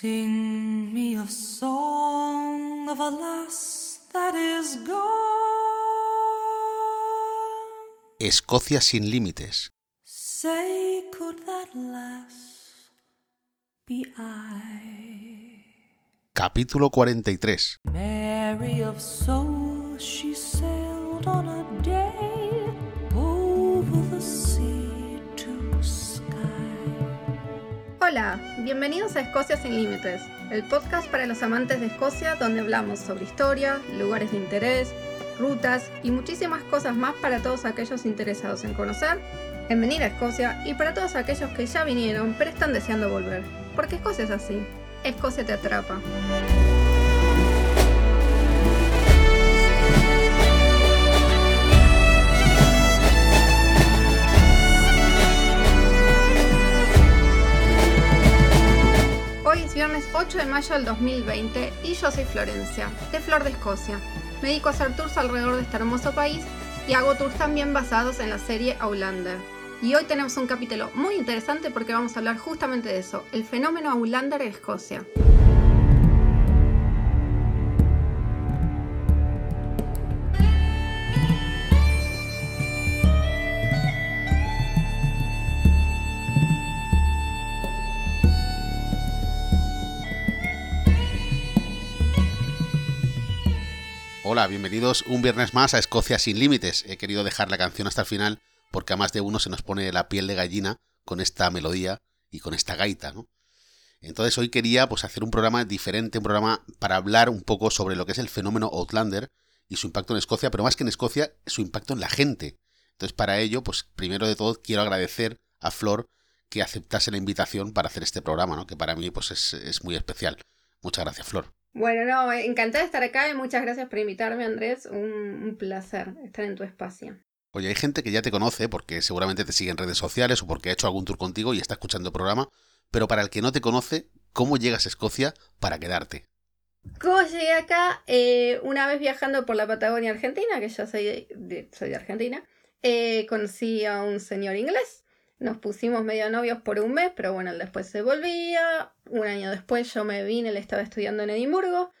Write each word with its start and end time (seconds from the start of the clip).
Sing 0.00 0.94
me 0.94 1.16
a 1.16 1.26
song 1.26 2.88
of 2.88 3.00
a 3.00 3.10
lass 3.10 3.98
that 4.12 4.32
is 4.32 4.76
gone. 4.86 5.02
Escocia 8.20 8.80
sin 8.80 9.10
límites. 9.10 9.70
Say, 10.04 11.02
could 11.10 11.44
that 11.46 11.74
lass 11.74 12.92
be 13.88 14.06
I? 14.16 15.64
Capítulo 16.32 16.90
43. 16.94 17.80
Mary 17.92 18.84
of 18.84 19.00
soul, 19.00 19.98
she 19.98 20.32
sailed 20.32 21.26
on 21.26 21.48
a 21.48 21.64
day 21.82 22.70
over 23.16 24.00
the 24.14 24.20
sea 24.20 24.77
Hola, 28.08 28.38
bienvenidos 28.60 29.16
a 29.16 29.20
Escocia 29.20 29.58
sin 29.58 29.74
Límites, 29.74 30.22
el 30.50 30.62
podcast 30.64 31.08
para 31.08 31.26
los 31.26 31.42
amantes 31.42 31.78
de 31.80 31.88
Escocia 31.88 32.36
donde 32.36 32.60
hablamos 32.60 33.00
sobre 33.00 33.24
historia, 33.24 33.80
lugares 33.98 34.30
de 34.30 34.38
interés, 34.38 34.94
rutas 35.38 35.90
y 36.02 36.10
muchísimas 36.10 36.62
cosas 36.62 36.96
más 36.96 37.14
para 37.16 37.42
todos 37.42 37.66
aquellos 37.66 38.06
interesados 38.06 38.64
en 38.64 38.72
conocer, 38.72 39.20
en 39.68 39.82
venir 39.82 40.02
a 40.02 40.06
Escocia 40.06 40.62
y 40.64 40.72
para 40.72 40.94
todos 40.94 41.16
aquellos 41.16 41.50
que 41.50 41.66
ya 41.66 41.84
vinieron 41.84 42.34
pero 42.38 42.48
están 42.48 42.72
deseando 42.72 43.10
volver. 43.10 43.42
Porque 43.76 43.96
Escocia 43.96 44.24
es 44.24 44.30
así, 44.30 44.58
Escocia 45.04 45.44
te 45.44 45.52
atrapa. 45.52 46.00
8 60.18 60.36
de 60.36 60.46
mayo 60.46 60.74
del 60.74 60.84
2020 60.84 61.72
y 61.84 61.94
yo 61.94 62.10
soy 62.10 62.24
Florencia, 62.24 62.90
de 63.12 63.20
Flor 63.20 63.44
de 63.44 63.50
Escocia. 63.50 64.00
Me 64.42 64.48
dedico 64.48 64.68
a 64.68 64.72
hacer 64.72 64.96
tours 64.96 65.16
alrededor 65.16 65.54
de 65.54 65.62
este 65.62 65.76
hermoso 65.76 66.10
país 66.10 66.44
y 66.88 66.94
hago 66.94 67.14
tours 67.14 67.36
también 67.36 67.72
basados 67.72 68.18
en 68.18 68.30
la 68.30 68.40
serie 68.40 68.76
Outlander. 68.80 69.38
Y 69.80 69.94
hoy 69.94 70.06
tenemos 70.06 70.36
un 70.36 70.48
capítulo 70.48 70.90
muy 70.94 71.14
interesante 71.14 71.70
porque 71.70 71.92
vamos 71.92 72.16
a 72.16 72.18
hablar 72.18 72.36
justamente 72.36 72.88
de 72.88 72.98
eso, 72.98 73.24
el 73.30 73.44
fenómeno 73.44 73.90
Outlander 73.90 74.42
en 74.42 74.48
Escocia. 74.48 75.04
Hola, 94.38 94.46
bienvenidos 94.46 95.02
un 95.08 95.20
viernes 95.20 95.52
más 95.52 95.74
a 95.74 95.80
Escocia 95.80 96.16
sin 96.16 96.38
límites. 96.38 96.84
He 96.86 96.96
querido 96.96 97.24
dejar 97.24 97.50
la 97.50 97.58
canción 97.58 97.88
hasta 97.88 98.02
el 98.02 98.06
final 98.06 98.38
porque 98.70 98.92
a 98.92 98.96
más 98.96 99.12
de 99.12 99.20
uno 99.20 99.40
se 99.40 99.50
nos 99.50 99.62
pone 99.62 99.90
la 99.90 100.08
piel 100.08 100.28
de 100.28 100.36
gallina 100.36 100.76
con 101.04 101.20
esta 101.20 101.50
melodía 101.50 101.98
y 102.30 102.38
con 102.38 102.54
esta 102.54 102.76
gaita, 102.76 103.10
¿no? 103.10 103.26
Entonces 104.00 104.38
hoy 104.38 104.48
quería 104.48 104.88
pues 104.88 105.02
hacer 105.02 105.24
un 105.24 105.32
programa 105.32 105.64
diferente, 105.64 106.18
un 106.18 106.22
programa 106.22 106.64
para 106.78 106.94
hablar 106.94 107.30
un 107.30 107.42
poco 107.42 107.72
sobre 107.72 107.96
lo 107.96 108.06
que 108.06 108.12
es 108.12 108.18
el 108.18 108.28
fenómeno 108.28 108.70
Outlander 108.72 109.28
y 109.68 109.74
su 109.74 109.88
impacto 109.88 110.14
en 110.14 110.18
Escocia, 110.18 110.52
pero 110.52 110.62
más 110.62 110.76
que 110.76 110.84
en 110.84 110.88
Escocia, 110.88 111.32
su 111.44 111.60
impacto 111.60 111.94
en 111.94 111.98
la 111.98 112.08
gente. 112.08 112.60
Entonces 112.92 113.14
para 113.14 113.40
ello, 113.40 113.64
pues 113.64 113.88
primero 113.96 114.28
de 114.28 114.36
todo 114.36 114.62
quiero 114.62 114.82
agradecer 114.82 115.40
a 115.58 115.72
Flor 115.72 116.10
que 116.48 116.62
aceptase 116.62 117.10
la 117.10 117.16
invitación 117.16 117.72
para 117.72 117.88
hacer 117.88 118.04
este 118.04 118.22
programa, 118.22 118.54
¿no? 118.54 118.68
Que 118.68 118.76
para 118.76 118.94
mí 118.94 119.10
pues 119.10 119.32
es, 119.32 119.54
es 119.54 119.82
muy 119.82 119.96
especial. 119.96 120.38
Muchas 120.80 121.04
gracias, 121.04 121.26
Flor. 121.26 121.57
Bueno, 121.72 122.04
no, 122.04 122.32
encantada 122.32 122.82
de 122.82 122.86
estar 122.86 123.02
acá 123.02 123.28
y 123.28 123.34
muchas 123.34 123.62
gracias 123.62 123.88
por 123.88 123.98
invitarme, 123.98 124.44
Andrés. 124.44 124.86
Un, 124.86 125.42
un 125.44 125.56
placer 125.56 126.14
estar 126.24 126.44
en 126.44 126.56
tu 126.56 126.64
espacio. 126.64 127.18
Oye, 127.52 127.68
hay 127.68 127.74
gente 127.74 128.02
que 128.02 128.10
ya 128.10 128.22
te 128.22 128.30
conoce 128.30 128.68
porque 128.68 129.00
seguramente 129.02 129.44
te 129.44 129.52
sigue 129.52 129.70
en 129.70 129.76
redes 129.76 129.96
sociales 129.98 130.42
o 130.42 130.46
porque 130.46 130.70
ha 130.70 130.72
hecho 130.72 130.86
algún 130.86 131.04
tour 131.04 131.18
contigo 131.18 131.54
y 131.54 131.58
está 131.58 131.74
escuchando 131.74 132.08
el 132.08 132.12
programa, 132.12 132.48
pero 132.90 133.08
para 133.08 133.22
el 133.22 133.30
que 133.30 133.42
no 133.42 133.52
te 133.52 133.60
conoce, 133.60 134.08
¿cómo 134.32 134.56
llegas 134.56 134.86
a 134.86 134.88
Escocia 134.88 135.34
para 135.60 135.78
quedarte? 135.78 136.26
¿Cómo 137.00 137.22
llegué 137.22 137.52
acá? 137.52 138.02
Eh, 138.06 138.60
una 138.62 138.86
vez 138.86 138.98
viajando 139.00 139.44
por 139.46 139.56
la 139.56 139.66
Patagonia 139.66 140.10
Argentina, 140.10 140.60
que 140.60 140.68
yo 140.68 140.86
soy 140.86 141.04
de, 141.04 141.28
de- 141.36 141.70
soy 141.76 141.90
de 141.90 141.96
Argentina, 141.96 142.42
eh, 142.82 143.26
conocí 143.28 143.84
a 143.84 144.02
un 144.02 144.20
señor 144.20 144.56
inglés. 144.56 145.04
Nos 145.38 145.58
pusimos 145.58 146.04
medio 146.04 146.30
novios 146.30 146.60
por 146.62 146.80
un 146.80 146.92
mes, 146.92 147.12
pero 147.14 147.32
bueno, 147.32 147.52
él 147.52 147.58
después 147.58 147.88
se 147.88 148.02
volvía. 148.02 148.92
Un 149.08 149.26
año 149.26 149.50
después 149.50 149.92
yo 149.94 150.04
me 150.04 150.24
vine, 150.24 150.48
él 150.48 150.56
estaba 150.56 150.82
estudiando 150.82 151.22
en 151.22 151.30
Edimburgo. 151.30 151.92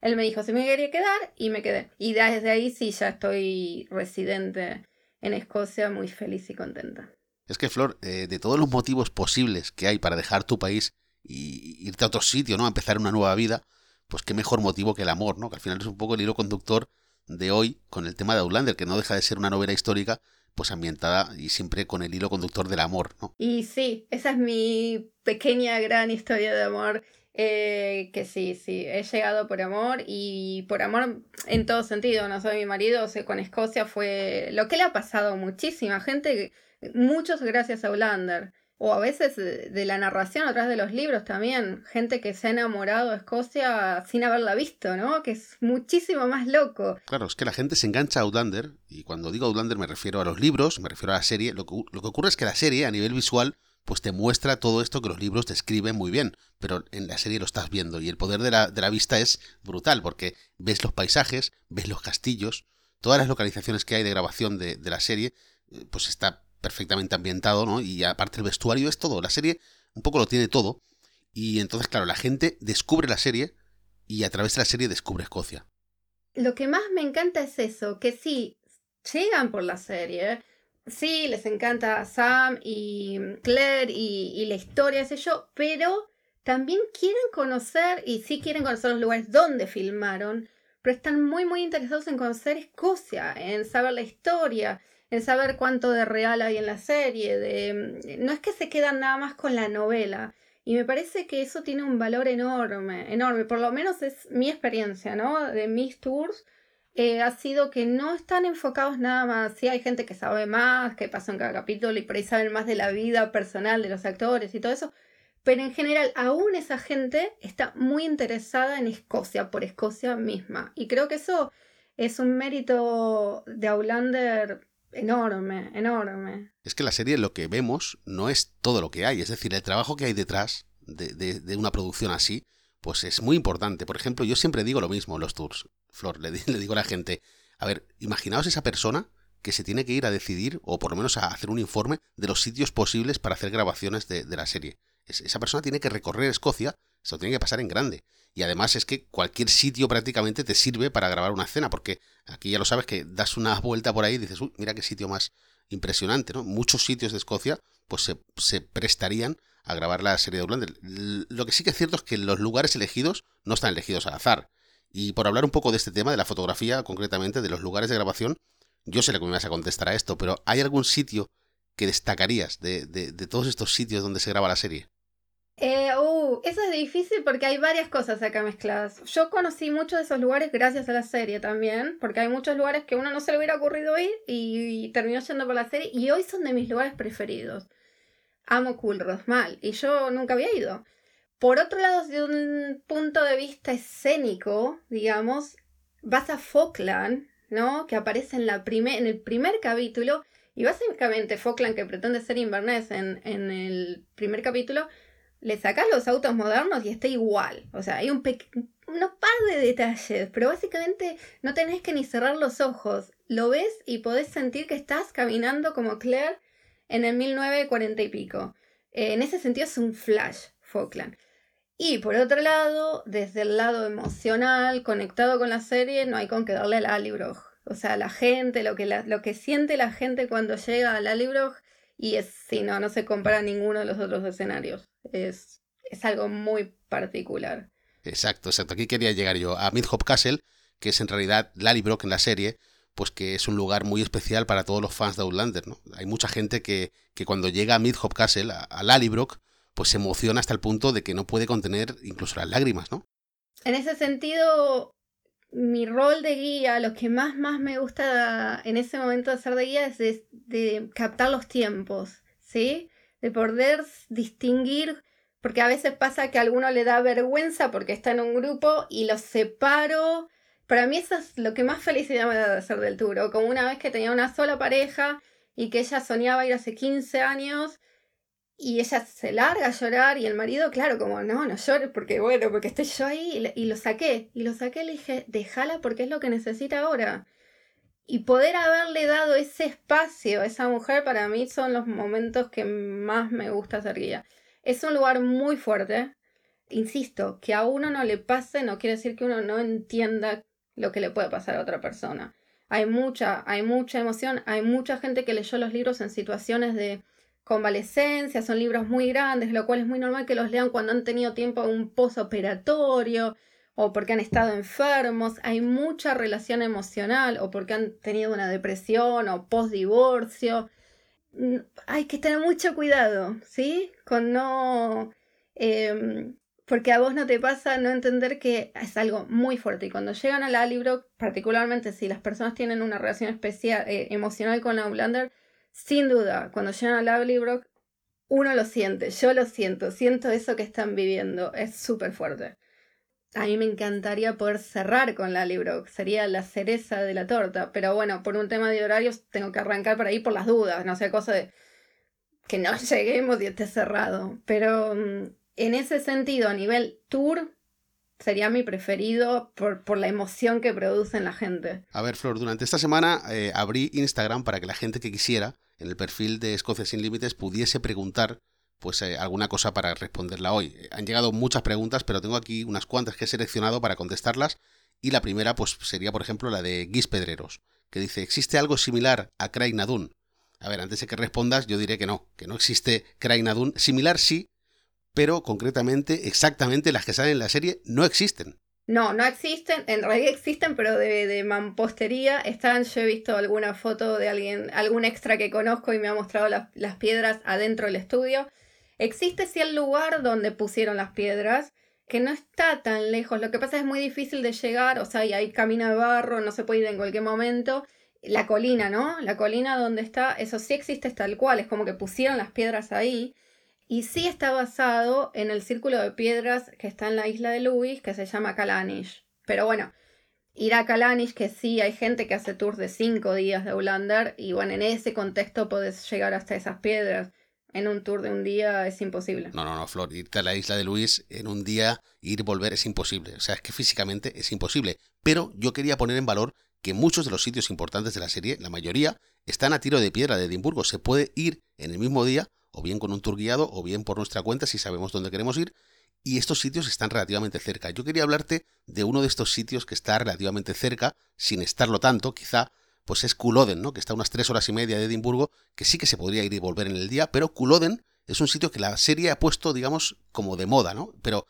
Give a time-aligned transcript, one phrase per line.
[0.00, 1.90] Él me dijo si me quería quedar y me quedé.
[1.98, 4.86] Y desde ahí sí ya estoy residente
[5.20, 7.10] en Escocia, muy feliz y contenta.
[7.48, 10.94] Es que, Flor, eh, de todos los motivos posibles que hay para dejar tu país
[11.22, 12.64] y irte a otro sitio, ¿no?
[12.64, 13.62] A empezar una nueva vida,
[14.08, 15.50] pues qué mejor motivo que el amor, ¿no?
[15.50, 16.88] Que al final es un poco el hilo conductor
[17.26, 20.20] de hoy con el tema de Outlander, que no deja de ser una novela histórica,
[20.56, 23.34] pues ambientada y siempre con el hilo conductor del amor, ¿no?
[23.38, 27.04] Y sí, esa es mi pequeña gran historia de amor.
[27.38, 32.28] eh, que sí, sí, he llegado por amor y por amor en todo sentido.
[32.28, 36.00] No soy mi marido, o sea, con Escocia fue lo que le ha pasado muchísima
[36.00, 36.52] gente,
[36.94, 38.52] muchos gracias a Outlander.
[38.78, 42.48] O a veces de, de la narración atrás de los libros también, gente que se
[42.48, 45.22] ha enamorado de Escocia sin haberla visto, ¿no?
[45.22, 46.98] Que es muchísimo más loco.
[47.06, 50.20] Claro, es que la gente se engancha a Outlander, y cuando digo Outlander me refiero
[50.20, 51.54] a los libros, me refiero a la serie.
[51.54, 54.60] Lo que, lo que ocurre es que la serie, a nivel visual, pues te muestra
[54.60, 58.00] todo esto que los libros describen muy bien, pero en la serie lo estás viendo,
[58.00, 61.88] y el poder de la, de la vista es brutal, porque ves los paisajes, ves
[61.88, 62.66] los castillos,
[63.00, 65.32] todas las localizaciones que hay de grabación de, de la serie,
[65.70, 67.80] eh, pues está perfectamente ambientado, ¿no?
[67.80, 69.60] Y aparte el vestuario es todo, la serie
[69.94, 70.82] un poco lo tiene todo,
[71.32, 73.54] y entonces, claro, la gente descubre la serie,
[74.06, 75.66] y a través de la serie descubre Escocia.
[76.34, 78.58] Lo que más me encanta es eso, que sí,
[79.12, 80.42] llegan por la serie,
[80.86, 86.10] sí, les encanta Sam y Claire y, la historia, sé yo, pero
[86.42, 90.48] también quieren conocer, y sí quieren conocer los lugares donde filmaron,
[90.82, 94.80] pero están muy, muy interesados en conocer Escocia, en saber la historia,
[95.10, 98.18] en saber cuánto de real hay en la serie, de...
[98.18, 100.34] no es que se quedan nada más con la novela.
[100.64, 103.44] Y me parece que eso tiene un valor enorme, enorme.
[103.44, 105.46] Por lo menos es mi experiencia, ¿no?
[105.52, 106.44] De mis tours.
[106.94, 109.54] eh, ha sido que no están enfocados nada más.
[109.54, 112.52] Sí, hay gente que sabe más, que pasó en cada capítulo y por ahí saben
[112.52, 114.92] más de la vida personal de los actores y todo eso.
[115.44, 120.72] Pero en general, aún esa gente está muy interesada en Escocia, por Escocia misma.
[120.74, 121.52] Y creo que eso
[121.96, 124.66] es un mérito de Outlander
[125.00, 126.52] enorme, enorme.
[126.64, 129.54] Es que la serie lo que vemos no es todo lo que hay, es decir,
[129.54, 132.44] el trabajo que hay detrás de, de- de una producción así,
[132.80, 133.86] pues es muy importante.
[133.86, 135.68] Por ejemplo, yo siempre digo lo mismo en los tours.
[135.90, 137.22] Flor, le, di- le digo a la gente,
[137.58, 139.08] a ver, imaginaos esa persona
[139.42, 141.98] que se tiene que ir a decidir, o por lo menos a hacer un informe
[142.16, 144.78] de los sitios posibles para hacer grabaciones de, de la serie.
[145.04, 148.02] Es- esa persona tiene que recorrer Escocia, Eso tiene que pasar en grande.
[148.36, 152.50] Y además es que cualquier sitio prácticamente te sirve para grabar una escena, porque aquí
[152.50, 155.08] ya lo sabes que das una vuelta por ahí y dices, uy, mira qué sitio
[155.08, 155.32] más
[155.70, 156.44] impresionante, ¿no?
[156.44, 160.74] Muchos sitios de Escocia pues se, se prestarían a grabar la serie de Outlander.
[160.82, 164.12] Lo que sí que es cierto es que los lugares elegidos no están elegidos al
[164.12, 164.50] azar.
[164.92, 167.88] Y por hablar un poco de este tema, de la fotografía, concretamente de los lugares
[167.88, 168.36] de grabación,
[168.84, 171.30] yo sé lo que me vas a contestar a esto, pero ¿hay algún sitio
[171.74, 174.88] que destacarías de, de, de todos estos sitios donde se graba la serie?
[175.58, 179.02] Eh, uh, eso es difícil porque hay varias cosas acá mezcladas.
[179.04, 182.84] Yo conocí muchos de esos lugares gracias a la serie también, porque hay muchos lugares
[182.84, 186.10] que uno no se le hubiera ocurrido ir y, terminó yendo por la serie y
[186.10, 187.68] hoy son de mis lugares preferidos.
[188.46, 190.84] Amo Cool Rosmal y yo nunca había ido.
[191.38, 195.56] Por otro lado, desde un punto de vista escénico, digamos,
[196.02, 197.86] vas a Falkland, ¿no?
[197.86, 200.22] Que aparece en, la primer, en el primer capítulo
[200.54, 204.88] y básicamente Falkland, que pretende ser Inverness en, en el primer capítulo,
[205.46, 207.66] le sacas los autos modernos y está igual.
[207.72, 208.34] O sea, hay un par
[209.48, 213.12] de detalles, pero básicamente no tenés que ni cerrar los ojos.
[213.28, 216.40] Lo ves y podés sentir que estás caminando como Claire
[216.88, 218.56] en el 1940 y pico.
[218.90, 221.16] Eh, en ese sentido es un flash, Falkland.
[221.78, 226.44] Y por otro lado, desde el lado emocional, conectado con la serie, no hay con
[226.44, 227.38] qué darle al Alibroj.
[227.66, 231.54] O sea, la gente, lo que, siente la gente cuando llega al Alibroj,
[231.96, 234.88] y es, si no, no se compara a ninguno de los otros escenarios.
[235.12, 237.70] Es, es algo muy particular.
[238.02, 238.74] Exacto, exacto.
[238.74, 240.40] Aquí quería llegar yo a Midhop Castle,
[240.78, 242.58] que es en realidad Lallybrook en la serie,
[242.94, 245.80] pues que es un lugar muy especial para todos los fans de Outlander, ¿no?
[245.94, 249.02] Hay mucha gente que, que cuando llega a Midhop Castle, a, a
[249.74, 253.06] pues se emociona hasta el punto de que no puede contener incluso las lágrimas, ¿no?
[253.64, 254.90] En ese sentido,
[255.52, 259.54] mi rol de guía, lo que más, más me gusta en ese momento de ser
[259.54, 262.88] de guía es de, de captar los tiempos, ¿sí?
[263.26, 265.02] De poder distinguir,
[265.40, 268.86] porque a veces pasa que a alguno le da vergüenza porque está en un grupo
[268.88, 270.28] y los separo.
[270.68, 273.18] Para mí eso es lo que más felicidad me da de hacer del tour.
[273.18, 275.20] O como una vez que tenía una sola pareja
[275.56, 277.80] y que ella soñaba ir hace 15 años
[278.56, 282.20] y ella se larga a llorar y el marido, claro, como no, no llores porque
[282.20, 284.30] bueno, porque estoy yo ahí y, lo saqué.
[284.34, 287.26] Y lo saqué y le dije, déjala porque es lo que necesita ahora.
[288.06, 292.64] Y poder haberle dado ese espacio a esa mujer para mí son los momentos que
[292.64, 294.24] más me gusta hacer guía.
[294.62, 296.14] Es un lugar muy fuerte.
[296.68, 300.44] Insisto, que a uno no le pase no quiere decir que uno no entienda
[300.76, 302.34] lo que le puede pasar a otra persona.
[302.68, 307.02] Hay mucha, hay mucha emoción, hay mucha gente que leyó los libros en situaciones de
[307.44, 311.04] convalescencia, son libros muy grandes, lo cual es muy normal que los lean cuando han
[311.04, 313.36] tenido tiempo en un posoperatorio
[313.76, 319.28] o porque han estado enfermos, hay mucha relación emocional o porque han tenido una depresión
[319.28, 320.70] o post-divorcio.
[321.32, 323.92] Mm, hay que tener mucho cuidado, ¿sí?
[324.04, 325.12] Con no...
[325.54, 326.34] Eh,
[326.66, 329.86] porque a vos no te pasa no entender que es algo muy fuerte.
[329.86, 334.08] Y cuando llegan a la libro, particularmente si las personas tienen una relación especial, eh,
[334.10, 335.32] emocional con Outlander,
[335.72, 337.20] sin duda, cuando llegan a la
[338.28, 342.56] uno lo siente, yo lo siento, siento eso que están viviendo, es súper fuerte.
[343.34, 347.72] A mí me encantaría poder cerrar con la Librock, sería la cereza de la torta,
[347.72, 350.86] pero bueno, por un tema de horarios tengo que arrancar por ahí por las dudas,
[350.86, 351.52] no sé, cosa de
[352.46, 354.38] que no lleguemos y esté cerrado.
[354.46, 357.52] Pero mm, en ese sentido, a nivel tour,
[358.18, 361.84] sería mi preferido por, por, la emoción que produce en la gente.
[361.92, 365.54] A ver, Flor, durante esta semana eh, abrí Instagram para que la gente que quisiera,
[365.78, 368.38] en el perfil de Escocia Sin Límites, pudiese preguntar
[368.78, 370.76] pues eh, alguna cosa para responderla hoy.
[370.90, 374.58] Han llegado muchas preguntas, pero tengo aquí unas cuantas que he seleccionado para contestarlas.
[375.00, 378.76] Y la primera, pues sería, por ejemplo, la de Guis Pedreros, que dice: ¿Existe algo
[378.76, 380.12] similar a Craig Nadun?
[380.60, 383.74] A ver, antes de que respondas, yo diré que no, que no existe Craig Nadun.
[383.76, 384.48] Similar sí,
[385.14, 388.58] pero concretamente, exactamente las que salen en la serie no existen.
[388.86, 394.16] No, no existen, en realidad existen, pero de, mampostería están, yo he visto alguna foto
[394.16, 398.48] de alguien, algún extra que conozco y me ha mostrado las piedras adentro del estudio.
[398.98, 401.72] Existe sí el lugar donde pusieron las piedras,
[402.08, 405.24] que no está tan lejos, lo que pasa es muy difícil de llegar, o sea,
[405.24, 407.84] y hay camino de barro, no se puede ir en cualquier momento.
[408.22, 409.20] La colina, ¿no?
[409.20, 412.92] La colina donde está, eso sí existe tal cual, es como que pusieron las piedras
[412.92, 413.34] ahí.
[413.88, 417.60] Y sí está basado en el círculo de piedras que está en la isla de
[417.60, 419.24] Lewis, que se llama Kalanish.
[419.46, 419.92] Pero bueno,
[420.54, 424.34] ir a Kalanish, que sí hay gente que hace tours de cinco días de Ulander,
[424.38, 427.32] y bueno, en ese contexto podés llegar hasta esas piedras.
[427.76, 429.50] En un tour de un día es imposible.
[429.52, 432.42] No, no, no, Flor, irte a la isla de Luis en un día, ir y
[432.42, 433.34] volver es imposible.
[433.36, 434.98] O sea, es que físicamente es imposible.
[435.22, 438.56] Pero yo quería poner en valor que muchos de los sitios importantes de la serie,
[438.60, 440.84] la mayoría, están a tiro de piedra de Edimburgo.
[440.84, 444.04] Se puede ir en el mismo día o bien con un tour guiado, o bien
[444.04, 445.74] por nuestra cuenta si sabemos dónde queremos ir.
[446.22, 447.90] y estos sitios están relativamente cerca.
[447.90, 452.34] Yo quería hablarte de uno de estos sitios que está relativamente cerca, sin estarlo tanto,
[452.34, 452.72] quizá,
[453.06, 453.92] pues es Culloden, ¿no?
[453.92, 456.44] Que está a unas tres horas y media de Edimburgo, que sí que se podría
[456.44, 459.38] ir y volver en el día, pero Culloden es un sitio que la serie ha
[459.38, 461.14] puesto, digamos, como de moda, ¿no?
[461.22, 461.46] Pero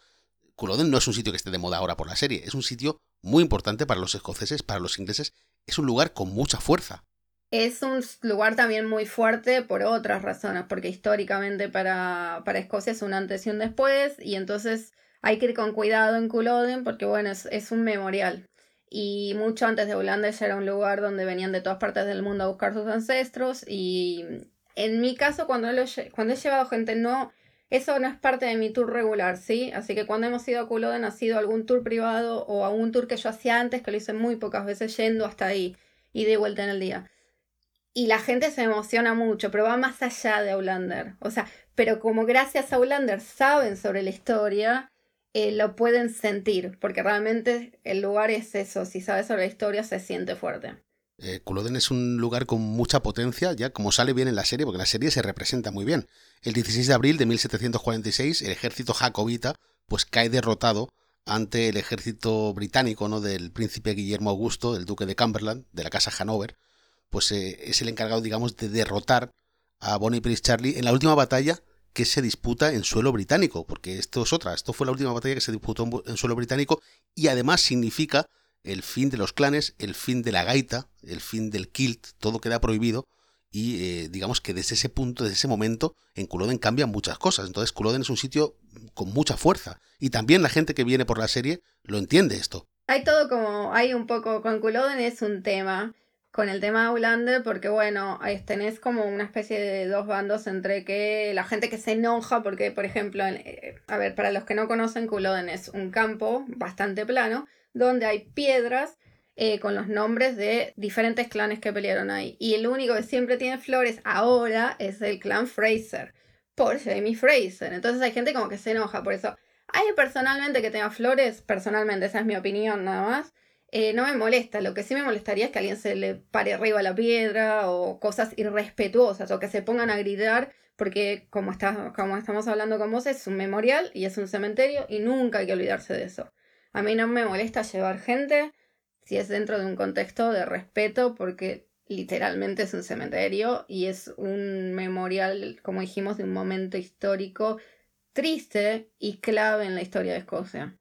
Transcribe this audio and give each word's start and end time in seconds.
Culloden 0.55 0.91
no 0.91 0.99
es 0.99 1.09
un 1.09 1.15
sitio 1.15 1.33
que 1.33 1.39
esté 1.39 1.51
de 1.51 1.59
moda 1.59 1.79
ahora 1.79 1.97
por 1.97 2.07
la 2.07 2.17
serie, 2.17 2.43
es 2.45 2.55
un 2.55 2.63
sitio 2.63 3.01
muy 3.23 3.43
importante 3.43 3.87
para 3.87 4.01
los 4.01 4.15
escoceses, 4.15 4.63
para 4.63 4.81
los 4.81 4.99
ingleses, 4.99 5.33
es 5.67 5.79
un 5.79 5.87
lugar 5.87 6.13
con 6.13 6.29
mucha 6.31 6.61
fuerza. 6.61 7.05
Es 7.51 7.83
un 7.83 8.05
lugar 8.23 8.57
también 8.57 8.89
muy 8.89 9.07
fuerte 9.07 9.63
por 9.63 9.83
otras 9.83 10.23
razones, 10.23 10.65
porque 10.69 10.89
históricamente 10.89 11.69
para, 11.69 12.43
para 12.45 12.59
Escocia 12.59 12.93
es 12.93 13.03
un 13.03 13.15
antes 13.15 13.47
y 13.47 13.51
un 13.51 13.59
después, 13.59 14.15
y 14.21 14.35
entonces 14.35 14.93
hay 15.23 15.39
que 15.39 15.47
ir 15.47 15.55
con 15.55 15.73
cuidado 15.73 16.17
en 16.17 16.29
Culloden 16.29 16.85
porque, 16.85 17.05
bueno, 17.05 17.31
es, 17.31 17.73
un 17.73 17.83
memorial. 17.83 18.47
Y 18.89 19.35
mucho 19.37 19.67
antes 19.67 19.87
de 19.87 19.95
Holanda 19.95 20.31
ya 20.31 20.47
era 20.47 20.57
un 20.57 20.67
lugar 20.67 21.01
donde 21.01 21.25
venían 21.25 21.53
de 21.53 21.61
todas 21.61 21.79
partes 21.79 22.07
del 22.07 22.23
mundo 22.23 22.45
a 22.45 22.49
buscar 22.49 22.73
sus 22.73 22.87
ancestros, 22.87 23.65
y 23.67 24.25
en 24.75 25.01
mi 25.01 25.17
caso, 25.17 25.47
cuando, 25.47 25.69
cuando 26.13 26.35
he 26.35 26.37
llevado 26.37 26.67
gente, 26.67 26.95
no, 26.95 27.33
eso 27.71 27.99
no 27.99 28.09
es 28.09 28.17
parte 28.17 28.47
de 28.47 28.57
mi 28.57 28.71
tour 28.71 28.93
regular, 28.93 29.37
¿sí? 29.37 29.73
Así 29.73 29.95
que 29.95 30.07
cuando 30.07 30.29
hemos 30.29 30.47
ido 30.49 30.61
a 30.61 30.69
Culloden 30.69 31.05
ha 31.05 31.11
sido 31.11 31.39
algún 31.39 31.67
tour 31.67 31.83
privado 31.83 32.45
o 32.47 32.65
algún 32.65 32.93
tour 32.93 33.09
que 33.09 33.17
yo 33.17 33.29
hacía 33.29 33.61
antes, 33.61 33.83
que 33.83 33.91
lo 33.91 33.97
hice 33.97 34.13
muy 34.13 34.37
pocas 34.37 34.65
veces 34.65 34.97
yendo 34.97 35.27
hasta 35.27 35.47
ahí 35.47 35.77
y 36.13 36.25
de 36.25 36.37
vuelta 36.37 36.63
en 36.65 36.71
el 36.71 36.81
día 36.81 37.11
y 37.97 38.09
la 38.09 38.19
gente 38.19 38.51
se 38.51 38.63
emociona 38.63 39.15
mucho, 39.15 39.51
pero 39.51 39.65
va 39.65 39.79
más 39.79 40.03
allá 40.03 40.43
de 40.43 40.51
Aulander. 40.51 41.15
O 41.19 41.31
sea, 41.31 41.47
pero 41.75 41.99
como 41.99 42.27
gracias 42.27 42.71
a 42.71 42.77
Aulander 42.77 43.23
saben 43.23 43.79
sobre 43.79 44.03
la 44.03 44.11
historia, 44.11 44.93
eh, 45.39 45.53
lo 45.53 45.77
pueden 45.77 46.09
sentir, 46.09 46.79
porque 46.81 47.03
realmente 47.03 47.79
el 47.85 48.01
lugar 48.01 48.31
es 48.31 48.55
eso, 48.55 48.87
si 48.87 49.03
sabes 49.03 49.27
sobre 49.27 49.43
la 49.43 49.49
historia 49.49 49.85
se 49.85 50.01
siente 50.01 50.35
fuerte. 50.35 50.83
Eh, 51.19 51.41
Culloden 51.45 51.77
es 51.77 51.91
un 51.91 52.17
lugar 52.17 52.47
con 52.47 52.63
mucha 52.63 53.03
potencia, 53.03 53.53
ya 53.53 53.69
como 53.69 53.93
sale 53.93 54.15
bien 54.15 54.29
en 54.29 54.35
la 54.35 54.47
serie, 54.47 54.65
porque 54.65 54.79
la 54.79 54.87
serie 54.87 55.11
se 55.11 55.21
representa 55.21 55.71
muy 55.71 55.85
bien. 55.85 56.07
El 56.41 56.55
16 56.55 56.87
de 56.87 56.95
abril 56.95 57.19
de 57.19 57.27
1746, 57.27 58.41
el 58.41 58.51
ejército 58.51 58.95
jacobita 58.95 59.57
pues 59.87 60.07
cae 60.07 60.31
derrotado 60.31 60.89
ante 61.27 61.69
el 61.69 61.77
ejército 61.77 62.55
británico 62.55 63.07
¿no? 63.07 63.21
del 63.21 63.53
príncipe 63.53 63.93
Guillermo 63.93 64.31
Augusto, 64.31 64.75
el 64.75 64.87
duque 64.87 65.05
de 65.05 65.17
Cumberland, 65.17 65.67
de 65.71 65.85
la 65.85 65.91
casa 65.91 66.11
Hanover, 66.19 66.57
pues 67.11 67.31
eh, 67.33 67.59
es 67.69 67.83
el 67.83 67.91
encargado, 67.91 68.23
digamos, 68.23 68.57
de 68.57 68.71
derrotar 68.71 69.33
a 69.81 69.99
Bonnie 69.99 70.23
Prince 70.23 70.41
Charlie 70.41 70.79
en 70.79 70.87
la 70.87 70.93
última 70.93 71.15
batalla 71.15 71.61
que 71.97 72.05
se 72.05 72.21
disputa 72.21 72.75
en 72.75 72.85
suelo 72.85 73.11
británico, 73.11 73.67
porque 73.67 73.99
esto 73.99 74.23
es 74.23 74.35
otra, 74.35 74.53
esto 74.53 74.75
fue 74.75 74.85
la 74.85 74.93
última 74.93 75.15
batalla 75.15 75.35
que 75.35 75.41
se 75.41 75.51
disputó 75.51 75.89
en 76.05 76.19
suelo 76.19 76.37
británico 76.37 76.83
y 77.15 77.29
además 77.29 77.63
significa 77.63 78.29
el 78.65 78.83
fin 78.83 79.09
de 79.09 79.17
los 79.17 79.33
clanes, 79.33 79.75
el 79.79 79.95
fin 79.95 80.21
de 80.21 80.31
la 80.31 80.45
gaita, 80.45 80.89
el 81.03 81.23
fin 81.23 81.49
del 81.49 81.71
kilt, 81.71 82.09
todo 82.19 82.39
queda 82.39 82.61
prohibido 82.61 83.09
y 83.51 83.83
eh, 83.83 84.09
digamos 84.11 84.43
que 84.43 84.53
desde 84.53 84.75
ese 84.75 84.91
punto, 84.91 85.25
desde 85.25 85.37
ese 85.37 85.49
momento, 85.49 85.97
en 86.15 86.27
Culloden 86.27 86.59
cambian 86.59 86.91
muchas 86.91 87.17
cosas. 87.17 87.47
Entonces 87.47 87.73
Culloden 87.73 88.03
es 88.03 88.11
un 88.11 88.19
sitio 88.19 88.57
con 88.93 89.15
mucha 89.15 89.39
fuerza 89.39 89.81
y 89.99 90.11
también 90.11 90.43
la 90.43 90.51
gente 90.51 90.75
que 90.75 90.85
viene 90.85 91.07
por 91.07 91.17
la 91.17 91.29
serie 91.29 91.63
lo 91.83 91.97
entiende 91.97 92.37
esto. 92.37 92.67
Hay 92.89 93.05
todo 93.05 93.31
como, 93.31 93.73
hay 93.73 93.95
un 93.95 94.07
poco, 94.07 94.43
con 94.43 94.61
Culloden 94.61 95.01
es 95.01 95.23
un 95.23 95.43
tema 95.43 95.95
con 96.37 96.51
el 96.51 96.61
tema 96.61 96.83
de 96.83 96.87
Aulander, 96.89 97.43
porque 97.43 97.71
bueno, 97.71 98.21
tenés 98.45 98.79
como 98.79 99.07
una 99.07 99.25
especie 99.25 99.59
de 99.59 99.89
dos 99.89 100.07
bandos 100.07 100.47
entre 100.47 100.85
que 100.85 101.33
la 101.33 101.45
gente 101.45 101.71
que 101.71 101.79
se 101.79 101.93
enoja, 101.93 102.43
porque 102.43 102.71
por 102.71 102.85
ejemplo, 102.85 103.25
eh, 103.27 103.77
a 103.87 103.97
ver, 103.97 104.15
para 104.15 104.31
los 104.31 104.45
que 104.45 104.55
no 104.55 104.69
conocen, 104.69 105.07
Culloden 105.07 105.49
es 105.49 105.71
un 105.71 105.91
campo 105.91 106.45
bastante 106.49 107.07
plano, 107.07 107.47
donde 107.73 108.05
hay 108.05 108.27
piedras 108.35 108.99
eh, 109.35 109.61
con 109.61 109.75
los 109.75 109.89
nombres 109.89 110.37
de 110.37 110.75
diferentes 110.77 111.27
clanes 111.29 111.59
que 111.59 111.73
pelearon 111.73 112.11
ahí. 112.11 112.37
Y 112.39 112.53
el 112.53 112.67
único 112.67 112.95
que 112.95 113.03
siempre 113.03 113.39
tiene 113.39 113.57
flores 113.57 114.03
ahora 114.05 114.77
es 114.79 115.01
el 115.01 115.19
clan 115.21 115.47
Fraser, 115.47 116.13
por 116.55 116.79
Jamie 116.79 117.17
Fraser. 117.17 117.73
Entonces 117.73 118.03
hay 118.03 118.13
gente 118.13 118.35
como 118.35 118.51
que 118.51 118.59
se 118.59 118.73
enoja 118.73 119.03
por 119.03 119.15
eso. 119.15 119.35
Hay 119.69 119.87
personalmente 119.97 120.61
que 120.61 120.71
tenga 120.71 120.91
flores, 120.91 121.41
personalmente, 121.41 122.05
esa 122.05 122.21
es 122.21 122.27
mi 122.27 122.37
opinión 122.37 122.85
nada 122.85 123.09
más. 123.09 123.33
Eh, 123.73 123.93
no 123.93 124.05
me 124.05 124.17
molesta. 124.17 124.61
Lo 124.61 124.75
que 124.75 124.83
sí 124.83 124.95
me 124.95 125.03
molestaría 125.03 125.47
es 125.47 125.51
que 125.51 125.59
alguien 125.59 125.77
se 125.77 125.95
le 125.97 126.15
pare 126.15 126.55
arriba 126.55 126.83
la 126.83 126.95
piedra 126.95 127.71
o 127.71 127.99
cosas 128.01 128.33
irrespetuosas 128.37 129.31
o 129.31 129.39
que 129.39 129.49
se 129.49 129.63
pongan 129.63 129.91
a 129.91 129.99
gritar 129.99 130.53
porque 130.77 131.27
como, 131.31 131.51
está, 131.51 131.93
como 131.97 132.17
estamos 132.17 132.47
hablando 132.49 132.79
con 132.79 132.93
vos 132.93 133.07
es 133.07 133.27
un 133.27 133.37
memorial 133.37 133.91
y 133.95 134.05
es 134.05 134.19
un 134.19 134.29
cementerio 134.29 134.87
y 134.89 135.01
nunca 135.01 135.39
hay 135.39 135.47
que 135.47 135.55
olvidarse 135.55 135.95
de 135.95 136.05
eso. 136.05 136.33
A 136.73 136.83
mí 136.83 136.95
no 136.95 137.09
me 137.09 137.25
molesta 137.25 137.63
llevar 137.63 137.99
gente 137.99 138.53
si 139.05 139.17
es 139.17 139.29
dentro 139.29 139.59
de 139.59 139.67
un 139.67 139.77
contexto 139.77 140.31
de 140.33 140.45
respeto 140.45 141.15
porque 141.15 141.69
literalmente 141.89 142.65
es 142.65 142.75
un 142.75 142.83
cementerio 142.83 143.65
y 143.69 143.87
es 143.87 144.13
un 144.17 144.75
memorial, 144.75 145.61
como 145.63 145.81
dijimos, 145.81 146.17
de 146.19 146.25
un 146.25 146.33
momento 146.33 146.77
histórico 146.77 147.59
triste 148.13 148.91
y 148.99 149.19
clave 149.19 149.67
en 149.67 149.75
la 149.75 149.83
historia 149.83 150.13
de 150.13 150.19
Escocia. 150.19 150.79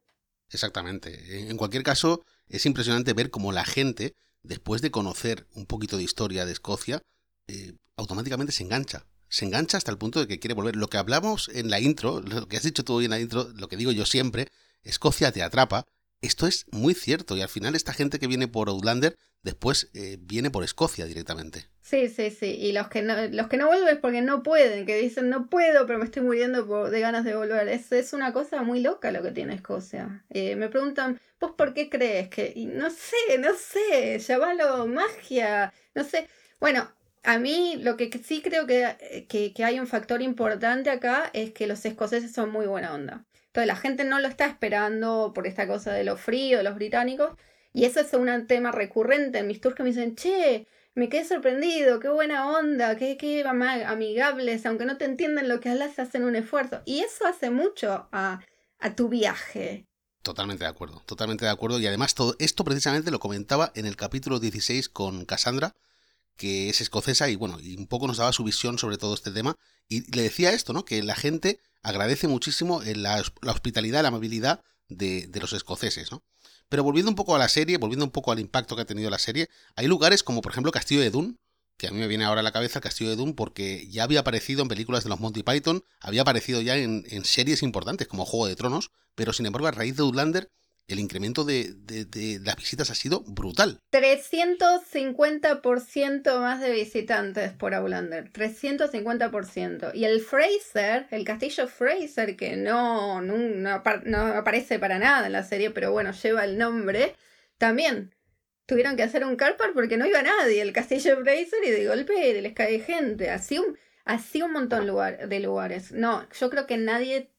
Exactamente. 0.50 1.48
En 1.48 1.56
cualquier 1.56 1.82
caso, 1.82 2.24
es 2.48 2.66
impresionante 2.66 3.12
ver 3.12 3.30
cómo 3.30 3.52
la 3.52 3.64
gente, 3.64 4.14
después 4.42 4.82
de 4.82 4.90
conocer 4.90 5.46
un 5.54 5.66
poquito 5.66 5.96
de 5.96 6.04
historia 6.04 6.46
de 6.46 6.52
Escocia, 6.52 7.02
eh, 7.48 7.74
automáticamente 7.96 8.52
se 8.52 8.62
engancha. 8.62 9.06
Se 9.28 9.44
engancha 9.44 9.76
hasta 9.76 9.90
el 9.90 9.98
punto 9.98 10.20
de 10.20 10.28
que 10.28 10.38
quiere 10.38 10.54
volver. 10.54 10.76
Lo 10.76 10.88
que 10.88 10.98
hablamos 10.98 11.48
en 11.52 11.70
la 11.70 11.80
intro, 11.80 12.20
lo 12.20 12.48
que 12.48 12.56
has 12.56 12.62
dicho 12.62 12.84
tú 12.84 12.94
hoy 12.94 13.06
en 13.06 13.10
la 13.10 13.20
intro, 13.20 13.48
lo 13.54 13.68
que 13.68 13.76
digo 13.76 13.92
yo 13.92 14.06
siempre, 14.06 14.48
Escocia 14.82 15.32
te 15.32 15.42
atrapa. 15.42 15.84
Esto 16.20 16.46
es 16.46 16.66
muy 16.70 16.94
cierto 16.94 17.36
y 17.36 17.42
al 17.42 17.48
final 17.48 17.74
esta 17.74 17.92
gente 17.92 18.18
que 18.18 18.26
viene 18.26 18.48
por 18.48 18.68
Outlander 18.68 19.18
después 19.46 19.90
eh, 19.94 20.18
viene 20.20 20.50
por 20.50 20.64
Escocia 20.64 21.06
directamente. 21.06 21.68
Sí, 21.80 22.08
sí, 22.08 22.30
sí. 22.30 22.46
Y 22.46 22.72
los 22.72 22.88
que 22.88 23.00
no, 23.00 23.14
los 23.28 23.46
que 23.46 23.56
no 23.56 23.68
vuelven 23.68 23.94
es 23.94 24.00
porque 24.00 24.20
no 24.20 24.42
pueden, 24.42 24.84
que 24.84 24.96
dicen 24.96 25.30
no 25.30 25.48
puedo, 25.48 25.86
pero 25.86 26.00
me 26.00 26.04
estoy 26.04 26.22
muriendo 26.22 26.90
de 26.90 27.00
ganas 27.00 27.24
de 27.24 27.36
volver. 27.36 27.68
Es, 27.68 27.92
es 27.92 28.12
una 28.12 28.32
cosa 28.32 28.62
muy 28.62 28.80
loca 28.80 29.12
lo 29.12 29.22
que 29.22 29.30
tiene 29.30 29.54
Escocia. 29.54 30.24
Eh, 30.30 30.56
me 30.56 30.68
preguntan, 30.68 31.20
¿vos 31.40 31.52
por 31.56 31.74
qué 31.74 31.88
crees 31.88 32.28
que.? 32.28 32.52
Y 32.56 32.66
no 32.66 32.90
sé, 32.90 33.38
no 33.38 33.54
sé, 33.54 34.18
llamalo 34.18 34.88
magia, 34.88 35.72
no 35.94 36.02
sé. 36.02 36.26
Bueno, 36.58 36.90
a 37.22 37.38
mí 37.38 37.76
lo 37.80 37.96
que 37.96 38.10
sí 38.18 38.42
creo 38.42 38.66
que, 38.66 39.26
que, 39.28 39.54
que 39.54 39.64
hay 39.64 39.78
un 39.78 39.86
factor 39.86 40.22
importante 40.22 40.90
acá 40.90 41.30
es 41.32 41.52
que 41.52 41.68
los 41.68 41.84
escoceses 41.84 42.32
son 42.32 42.50
muy 42.50 42.66
buena 42.66 42.92
onda. 42.92 43.24
Entonces 43.46 43.68
la 43.68 43.76
gente 43.76 44.02
no 44.02 44.18
lo 44.18 44.26
está 44.26 44.46
esperando 44.46 45.30
por 45.32 45.46
esta 45.46 45.68
cosa 45.68 45.92
de 45.92 46.02
lo 46.02 46.16
frío, 46.16 46.58
de 46.58 46.64
los 46.64 46.74
británicos. 46.74 47.30
Y 47.76 47.84
eso 47.84 48.00
es 48.00 48.10
un 48.14 48.46
tema 48.46 48.72
recurrente 48.72 49.40
en 49.40 49.46
mis 49.48 49.60
tours 49.60 49.76
que 49.76 49.82
me 49.82 49.90
dicen, 49.90 50.16
che, 50.16 50.66
me 50.94 51.10
quedé 51.10 51.26
sorprendido, 51.26 52.00
qué 52.00 52.08
buena 52.08 52.48
onda, 52.48 52.96
qué, 52.96 53.18
qué 53.18 53.44
amigables, 53.44 54.64
aunque 54.64 54.86
no 54.86 54.96
te 54.96 55.04
entienden 55.04 55.46
lo 55.46 55.60
que 55.60 55.68
hablas, 55.68 55.98
hacen 55.98 56.24
un 56.24 56.36
esfuerzo. 56.36 56.80
Y 56.86 57.00
eso 57.00 57.26
hace 57.26 57.50
mucho 57.50 58.08
a, 58.12 58.40
a 58.78 58.96
tu 58.96 59.10
viaje. 59.10 59.84
Totalmente 60.22 60.64
de 60.64 60.70
acuerdo, 60.70 61.02
totalmente 61.04 61.44
de 61.44 61.50
acuerdo. 61.50 61.78
Y 61.78 61.86
además 61.86 62.14
todo 62.14 62.34
esto 62.38 62.64
precisamente 62.64 63.10
lo 63.10 63.20
comentaba 63.20 63.72
en 63.74 63.84
el 63.84 63.96
capítulo 63.96 64.40
16 64.40 64.88
con 64.88 65.26
Cassandra, 65.26 65.76
que 66.38 66.70
es 66.70 66.80
escocesa 66.80 67.28
y 67.28 67.36
bueno, 67.36 67.60
y 67.60 67.76
un 67.76 67.88
poco 67.88 68.06
nos 68.06 68.16
daba 68.16 68.32
su 68.32 68.42
visión 68.42 68.78
sobre 68.78 68.96
todo 68.96 69.12
este 69.12 69.32
tema. 69.32 69.54
Y 69.86 70.10
le 70.16 70.22
decía 70.22 70.54
esto, 70.54 70.72
¿no? 70.72 70.86
Que 70.86 71.02
la 71.02 71.14
gente 71.14 71.60
agradece 71.82 72.26
muchísimo 72.26 72.80
la, 72.82 73.22
la 73.42 73.52
hospitalidad, 73.52 74.00
la 74.00 74.08
amabilidad 74.08 74.62
de, 74.88 75.26
de 75.26 75.40
los 75.40 75.52
escoceses, 75.52 76.10
¿no? 76.10 76.22
Pero 76.68 76.82
volviendo 76.82 77.10
un 77.10 77.16
poco 77.16 77.34
a 77.34 77.38
la 77.38 77.48
serie, 77.48 77.78
volviendo 77.78 78.04
un 78.04 78.10
poco 78.10 78.32
al 78.32 78.40
impacto 78.40 78.76
que 78.76 78.82
ha 78.82 78.86
tenido 78.86 79.10
la 79.10 79.18
serie, 79.18 79.48
hay 79.76 79.86
lugares 79.86 80.22
como 80.22 80.42
por 80.42 80.52
ejemplo 80.52 80.72
Castillo 80.72 81.00
de 81.00 81.10
Dune, 81.10 81.36
que 81.76 81.88
a 81.88 81.90
mí 81.90 81.98
me 81.98 82.08
viene 82.08 82.24
ahora 82.24 82.40
a 82.40 82.44
la 82.44 82.52
cabeza 82.52 82.80
Castillo 82.80 83.10
de 83.10 83.16
Dune 83.16 83.34
porque 83.34 83.86
ya 83.88 84.04
había 84.04 84.20
aparecido 84.20 84.62
en 84.62 84.68
películas 84.68 85.04
de 85.04 85.10
los 85.10 85.20
Monty 85.20 85.42
Python, 85.42 85.84
había 86.00 86.22
aparecido 86.22 86.60
ya 86.60 86.76
en, 86.76 87.04
en 87.08 87.24
series 87.24 87.62
importantes 87.62 88.08
como 88.08 88.24
Juego 88.24 88.46
de 88.46 88.56
Tronos, 88.56 88.90
pero 89.14 89.32
sin 89.32 89.46
embargo 89.46 89.68
a 89.68 89.72
raíz 89.72 89.96
de 89.96 90.02
Outlander 90.02 90.50
el 90.88 90.98
incremento 91.00 91.44
de, 91.44 91.74
las 92.42 92.56
visitas 92.56 92.90
ha 92.90 92.94
sido 92.94 93.20
brutal. 93.20 93.78
350% 93.92 96.40
más 96.40 96.60
de 96.60 96.70
visitantes 96.70 97.52
por 97.52 97.74
Aulander, 97.74 98.32
350%. 98.32 99.90
Y 99.94 100.04
el 100.04 100.20
Fraser, 100.20 101.08
el 101.10 101.24
castillo 101.24 101.66
Fraser, 101.66 102.36
que 102.36 102.56
no, 102.56 103.20
no, 103.20 103.70
aparece 103.70 104.78
para 104.78 104.98
nada 104.98 105.26
en 105.26 105.32
la 105.32 105.42
serie, 105.42 105.70
pero 105.70 105.92
bueno, 105.92 106.12
lleva 106.12 106.44
el 106.44 106.56
nombre, 106.56 107.14
también 107.58 108.14
tuvieron 108.66 108.96
que 108.96 109.02
hacer 109.02 109.24
un 109.24 109.36
carpar 109.36 109.72
porque 109.72 109.96
no 109.96 110.06
iba 110.06 110.22
nadie. 110.22 110.62
El 110.62 110.72
castillo 110.72 111.16
Fraser 111.22 111.64
y 111.64 111.70
de 111.70 111.88
golpe 111.88 112.40
les 112.40 112.52
cae 112.52 112.78
gente. 112.80 113.30
Así 113.30 113.58
un, 113.58 113.76
así 114.04 114.42
un 114.42 114.52
montón 114.52 114.86
de 114.86 115.40
lugares. 115.40 115.92
No, 115.92 116.28
yo 116.30 116.50
creo 116.50 116.66
que 116.66 116.76
nadie 116.76 117.30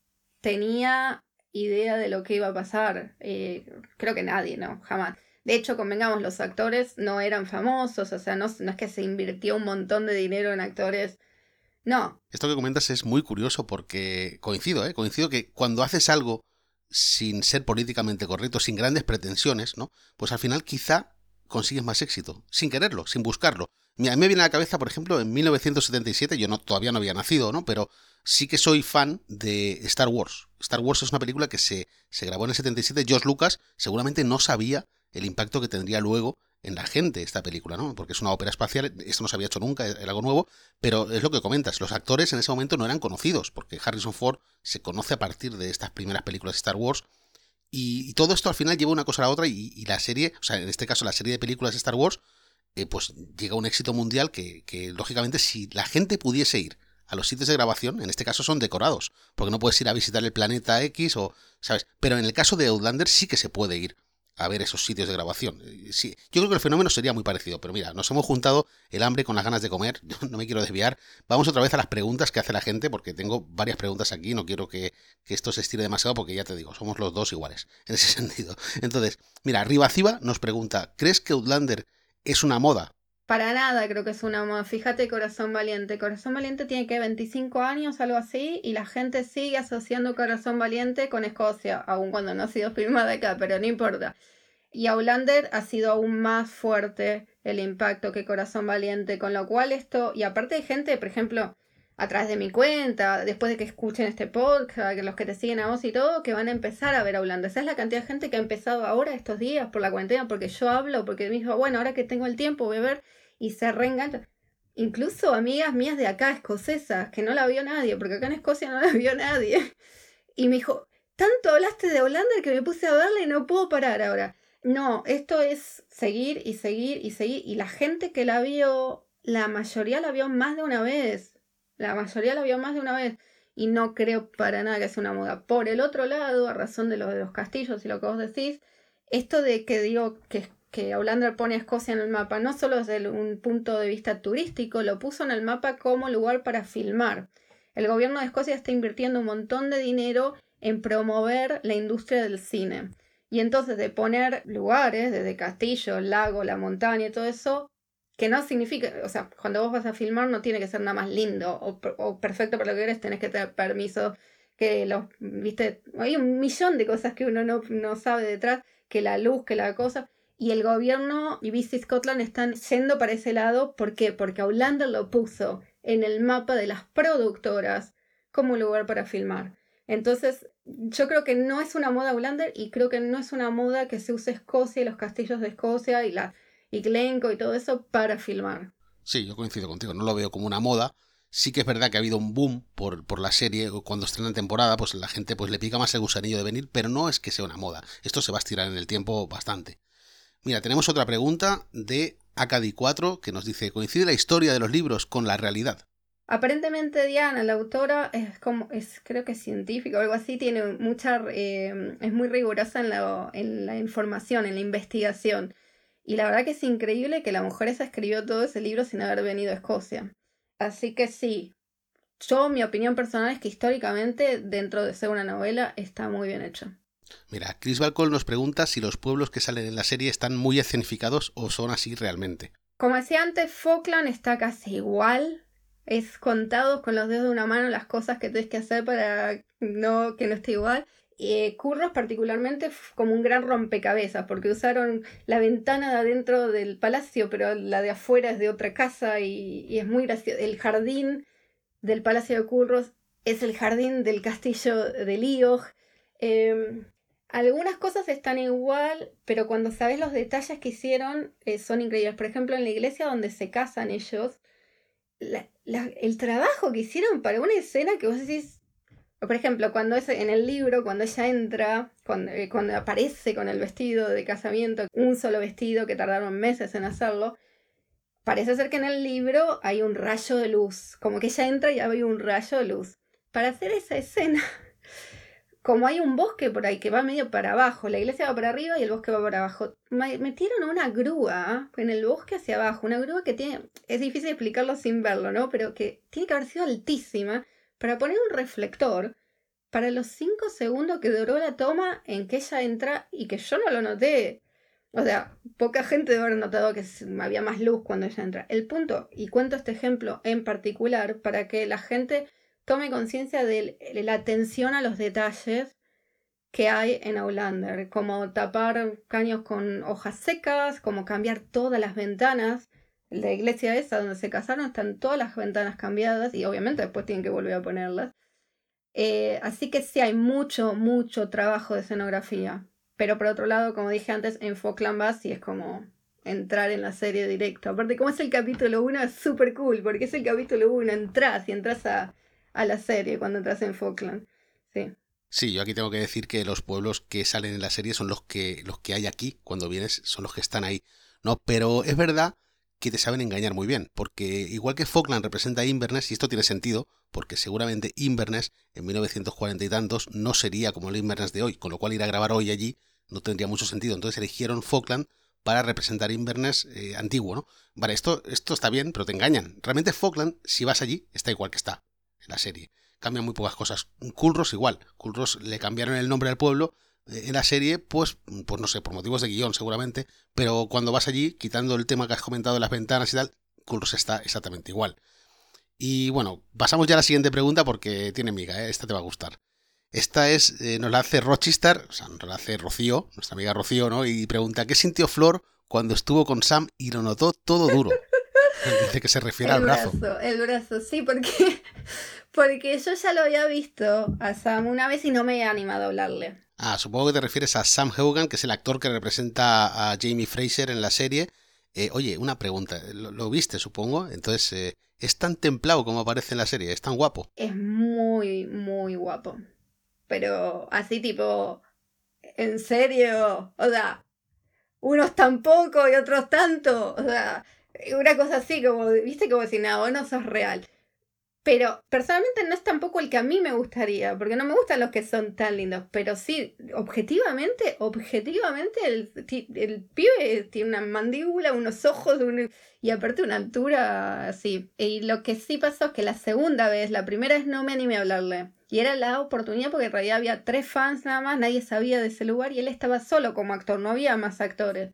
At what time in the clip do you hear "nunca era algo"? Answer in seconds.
39.60-40.22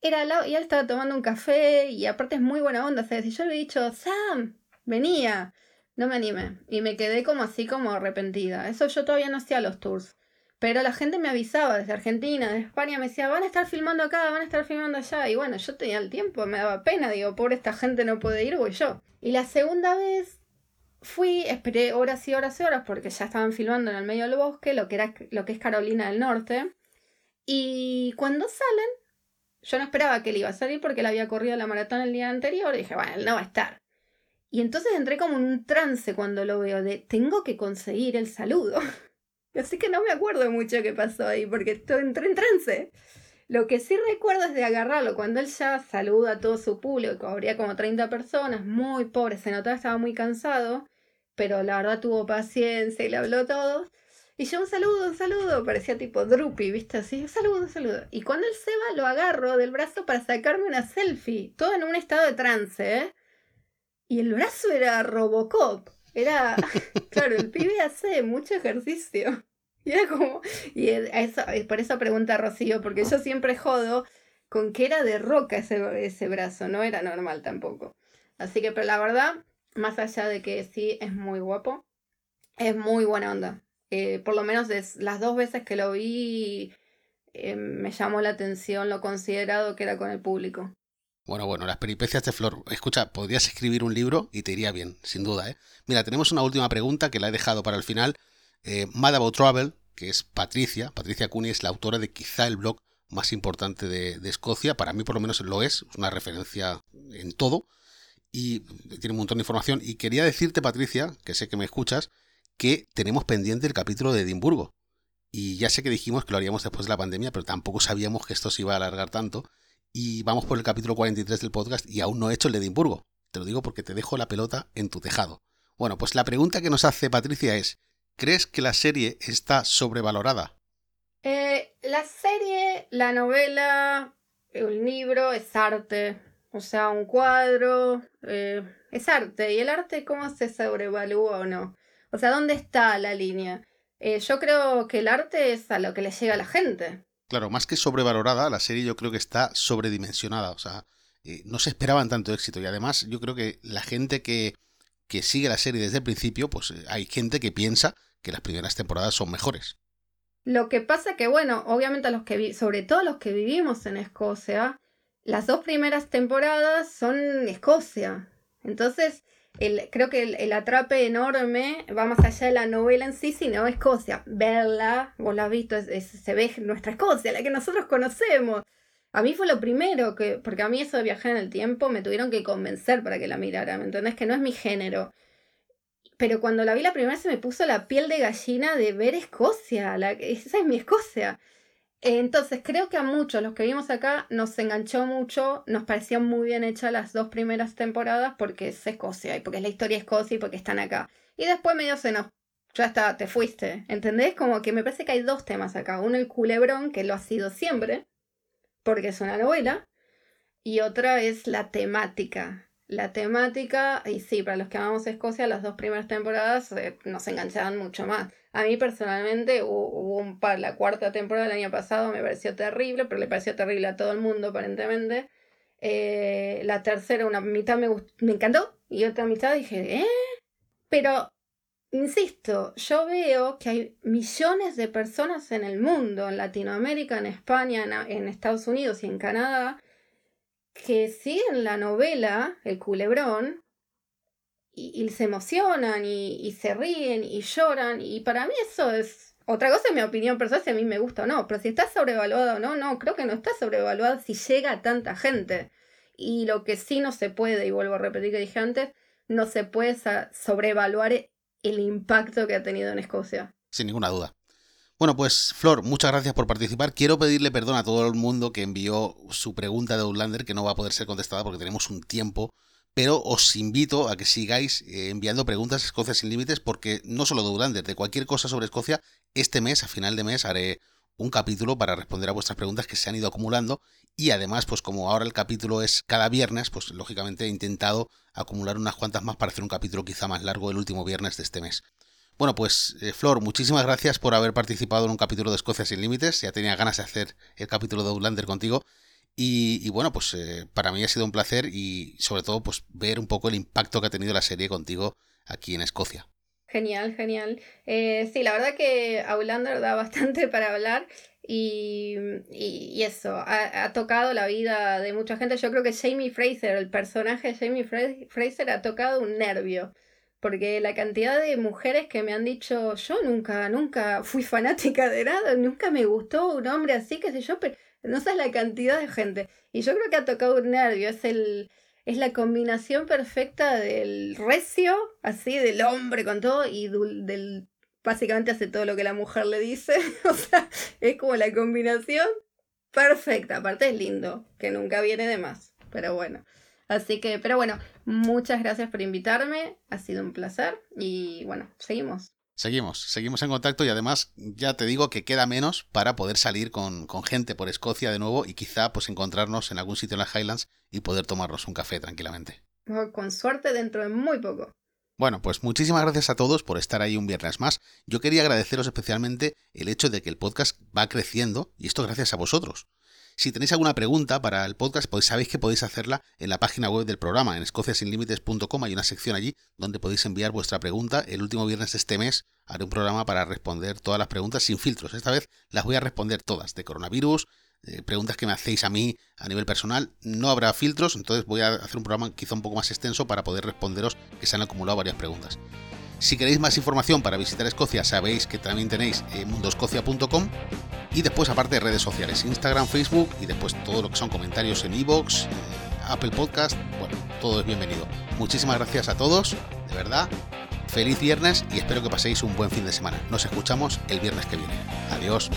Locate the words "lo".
24.74-24.86, 25.32-25.44, 36.44-36.58, 43.48-43.66, 58.96-59.06, 84.34-84.42, 85.76-85.92, 88.88-89.00, 105.16-105.20, 105.42-105.62, 116.30-116.38, 123.38-123.44, 145.78-145.92, 160.44-160.70, 179.46-179.58, 207.02-207.14, 256.44-256.64, 338.86-338.96, 404.02-404.10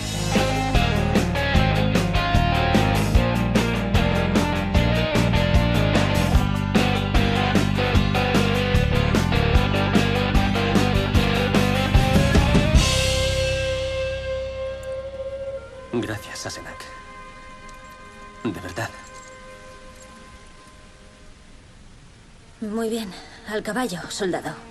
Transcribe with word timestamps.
Sasenak. 16.42 16.84
De 18.44 18.60
verdad. 18.60 18.90
Muy 22.62 22.90
bien. 22.90 23.12
Al 23.48 23.62
caballo, 23.62 24.00
soldado. 24.10 24.71